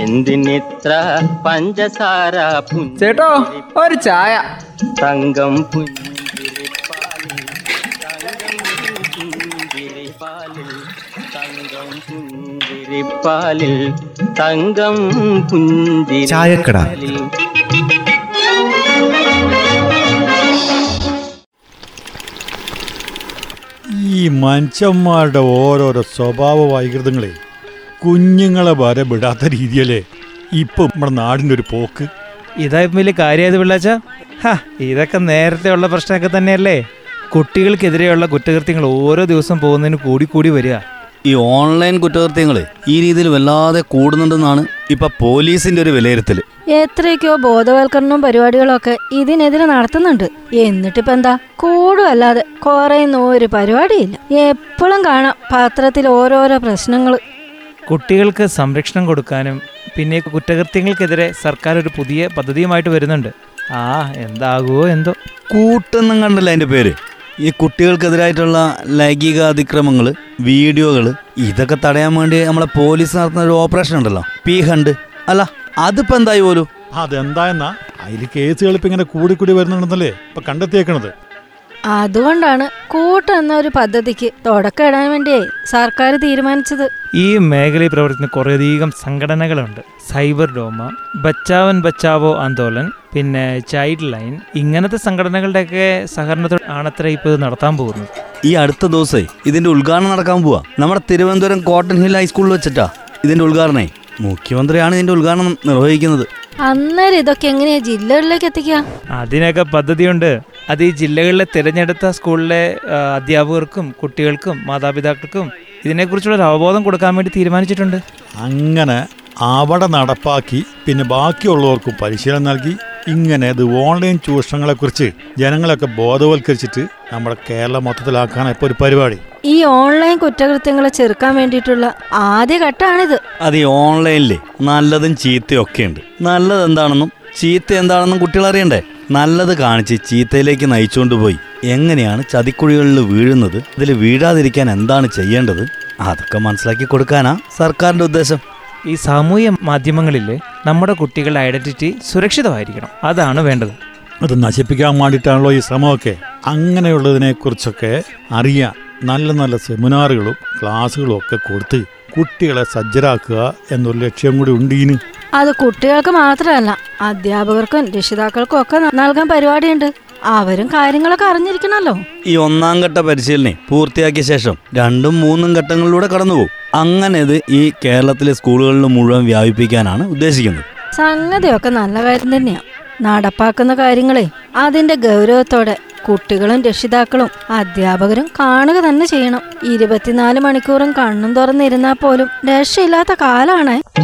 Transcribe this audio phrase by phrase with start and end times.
[0.00, 0.92] എന്തിനിത്ര
[1.46, 2.36] പഞ്ചസാര
[3.00, 3.28] ചേട്ടോ
[3.76, 4.42] ഒരു ചായ
[5.02, 7.40] തങ്കം പുഞ്ചിരിപ്പാലിൽ
[11.34, 13.74] തങ്കം പുഞ്ചിരിപ്പാലിൽ
[14.40, 14.96] തങ്കം.
[15.50, 17.16] പുഞ്ചിരിപ്പാലിൽ
[24.14, 27.32] ഈ മനുഷ്യന്മാരുടെ ഓരോരോ സ്വഭാവ വൈകൃതങ്ങളെ
[28.04, 30.02] കുഞ്ഞുങ്ങളെ വരെ വിടാത്ത രീതിയല്ലേ?
[30.52, 32.04] ഇപ്പം നമ്മുടെ നാടിന്റെ ഒരു പോക്ക്.
[32.56, 33.88] ഇതാ വലിയ കാര്യമായത് പിള്ളാച്ച.
[34.44, 36.76] ഹാ ഇതൊക്കെ നേരത്തെ ഉള്ള പ്രശ്നമൊക്കെ തന്നെയല്ലേ?
[37.34, 40.76] കുട്ടികൾക്കെതിരെയുള്ള കുറ്റകൃത്യങ്ങൾ ഓരോ ദിവസം പോകുന്നതിന് കൂടി കൂടി വരിക.
[41.26, 42.56] ഈ ഓൺലൈൻ കുറ്റകൃത്യങ്ങൾ
[42.88, 50.24] ഈ രീതിയിൽ വല്ലാതെ കൂടുന്നുണ്ടെന്നാണ് ഇപ്പൊ പോലീസിന്റെ ഒരു വിലയിരുത്തൽ എത്രയൊക്കെയോ ബോധവൽക്കരണവും പരിപാടികളും ഒക്കെ ഇതിനെതിരെ നടത്തുന്നുണ്ട്.
[50.52, 51.32] എന്നിട്ടിപ്പോ എന്താ?
[51.56, 54.16] കൂടുമല്ലാതെ കുറയുന്ന ഒരു പരിപാടിയില്ല.
[54.50, 57.18] എപ്പോഴും കാണാം പത്രത്തിൽ ഓരോരോ പ്രശ്നങ്ങൾ
[57.88, 59.60] കുട്ടികൾക്ക് സംരക്ഷണം കൊടുക്കാനും
[59.96, 63.28] പിന്നെ കുറ്റകൃത്യങ്ങൾക്കെതിരെ സർക്കാർ ഒരു പുതിയ പദ്ധതിയുമായിട്ട് വരുന്നുണ്ട്.
[63.72, 65.12] ആ എന്താകുമോ എന്തോ.
[65.50, 66.92] കൂട്ടെന്നും കണ്ടല്ല അതിന്റെ പേര്.
[67.40, 74.22] ഈ കുട്ടികൾക്കെതിരായിട്ടുള്ള ലൈംഗിക അതിക്രമങ്ങൾ വീഡിയോകൾ ഇതൊക്കെ തടയാൻ വേണ്ടി നമ്മളെ പോലീസ് നടത്തുന്ന ഒരു ഓപ്പറേഷൻ ഉണ്ടല്ലോ.
[74.46, 74.92] P hunt.
[75.28, 76.66] അല്ല അതിപ്പോ എന്തായി പോലും?
[76.94, 77.74] അതെന്തായെന്നാ?
[78.00, 81.23] അതിൽ കേസുകൾ ഇപ്പം ഇങ്ങനെ കൂടിക്കൂടി കൂടി വരുന്നുണ്ടെന്നല്ലേ ഇപ്പം കണ്ടെത്തിയേക്കണത്.
[81.92, 85.40] അതുകൊണ്ടാണ് കൂട്ട് എന്ന ഒരു പദ്ധതിക്ക് തുടക്കം ഇടാൻ വേണ്ടിയേ
[85.72, 86.84] സർക്കാർ തീരുമാനിച്ചത്.
[87.14, 89.80] ഈ മേഖലയിൽ പ്രവർത്തിക്കുന്ന കുറേയധികം സംഘടനകളുണ്ട്.
[90.10, 90.88] സൈബർ ഡോമ
[91.24, 98.08] ബച്ചാവൻ ബച്ചാവോ ആന്തോലൻ പിന്നെ ചൈൽഡ് ലൈൻ ഇങ്ങനത്തെ സംഘടനകളുടെയൊക്കെ സഹകരണത്തോടെ ആണത്ര ഇപ്പോൾ ഇത് നടത്താൻ പോകുന്നത്.
[98.44, 100.62] ഈ അടുത്ത ദിവസേ ഇതിന്റെ ഉദ്ഘാടനം നടക്കാൻ പോവാ.
[100.78, 102.88] നമ്മുടെ തിരുവനന്തപുരം കോട്ടൺ ഹിൽ ഹൈസ്കൂളിൽ വെച്ചിട്ടാ
[103.24, 103.86] ഇതിന്റെ ഉദ്ഘാടനേ.
[104.20, 106.26] മുഖ്യമന്ത്രിയാണ് ഇതിന്റെ ഉദ്ഘാടനം നിർവഹിക്കുന്നത്.
[106.60, 108.84] അന്നേരം ഇതൊക്കെ എങ്ങനെയാ ജില്ലകളിലേക്ക് എത്തിക്കുക
[109.20, 110.30] അതിനൊക്കെ പദ്ധതിയുണ്ട്.
[110.72, 112.62] അത് ഈ ജില്ലകളിലെ തിരഞ്ഞെടുത്ത സ്കൂളിലെ
[113.16, 115.46] അധ്യാപകർക്കും കുട്ടികൾക്കും മാതാപിതാക്കൾക്കും
[115.84, 117.98] ഇതിനെക്കുറിച്ചുള്ള ഒരു അവബോധം കൊടുക്കാൻ വേണ്ടി തീരുമാനിച്ചിട്ടുണ്ട്.
[118.46, 118.98] അങ്ങനെ
[119.50, 122.74] അവിടെ നടപ്പാക്കി പിന്നെ ബാക്കിയുള്ളവർക്കും പരിശീലനം നൽകി.
[123.12, 125.06] ഇങ്ങനെ ഇത് ഓൺലൈൻ ചൂഷണങ്ങളെക്കുറിച്ച്
[125.40, 129.18] ജനങ്ങളൊക്കെ ബോധവൽക്കരിച്ചിട്ട് നമ്മുടെ കേരളം മൊത്തത്തിലാക്കാൻ ഇപ്പോൾ ഒരു പരിപാടി.
[129.54, 133.16] ഈ ഓൺലൈൻ കുറ്റകൃത്യങ്ങളെ ചെറുക്കാൻ വേണ്ടിയിട്ടുള്ള ആദ്യ ഘട്ടമാണിത്.
[133.46, 134.32] അത് ഈ ഓൺലൈനിൽ
[134.70, 138.80] നല്ലതും ചീത്തയും ഒക്കെ ഉണ്ട് നല്ലത് എന്താണെന്നും ചീത്ത എന്താണെന്നും കുട്ടികൾ അറിയണ്ടേ?
[139.10, 141.36] നല്ലത് കാണിച്ച് ചീത്തയിലേക്ക് നയിച്ചുകൊണ്ട് പോയി.
[141.64, 143.56] എങ്ങനെയാണ് ചതിക്കുഴികളിൽ വീഴുന്നത്?
[143.56, 145.66] ഇതിൽ വീഴാതിരിക്കാൻ എന്താണ് ചെയ്യേണ്ടത്?
[146.00, 148.38] അതൊക്കെ മനസ്സിലാക്കി കൊടുക്കാനാ സർക്കാരിന്റെ ഉദ്ദേശം.
[148.86, 152.88] ഈ സാമൂഹ്യ മാധ്യമങ്ങളിൽ നമ്മുടെ കുട്ടികളുടെ ഐഡന്റിറ്റി സുരക്ഷിതമായിരിക്കണം.
[153.04, 153.70] അതാണ് വേണ്ടത്.
[154.22, 156.16] അത് നശിപ്പിക്കാൻ വേണ്ടിയിട്ടാണല്ലോ ഈ ശ്രമമൊക്കെ.
[156.46, 158.72] അങ്ങനെയുള്ളതിനെ കുറിച്ചൊക്കെ അറിയാൻ
[159.04, 161.82] നല്ല നല്ല സെമിനാറുകളും ക്ലാസ്സുകളും ഒക്കെ കൊടുത്ത്
[162.16, 164.98] കുട്ടികളെ സജ്ജരാക്കുക എന്നൊരു ലക്ഷ്യം കൂടി ഉണ്ട് ഇനി
[165.34, 169.94] അത് കുട്ടികൾക്ക് മാത്രമല്ല അധ്യാപകർക്കും രക്ഷിതാക്കൾക്കും ഒക്കെ നൽകാൻ പരിപാടിയുണ്ട്.
[170.24, 171.98] അവരും കാര്യങ്ങളൊക്കെ അറിഞ്ഞിരിക്കണല്ലോ.
[172.26, 176.48] ഈ ഒന്നാം ഘട്ട പരിശീലനം പൂർത്തിയാക്കിയ ശേഷം രണ്ടും മൂന്നും ഘട്ടങ്ങളിലൂടെ കടന്നുപോകും.
[176.74, 180.64] അങ്ങനെ ഇത് ഈ കേരളത്തിലെ സ്കൂളുകളിൽ മുഴുവൻ വ്യാപിപ്പിക്കാനാണ് ഉദ്ദേശിക്കുന്നത്.
[180.94, 185.76] സംഗതിയൊക്കെ നല്ല കാര്യം തന്നെയാണ് നടപ്പാക്കുന്ന കാര്യങ്ങളെ അതിന്റെ ഗൗരവത്തോടെ
[186.08, 189.40] കുട്ടികളും രക്ഷിതാക്കളും അധ്യാപകരും കാണുക തന്നെ ചെയ്യണം.
[189.64, 194.03] ഇരുപത്തിനാല് മണിക്കൂറും കണ്ണും തുറന്നിരുന്നാൽ പോലും രക്ഷയില്ലാത്ത കാലാണ്.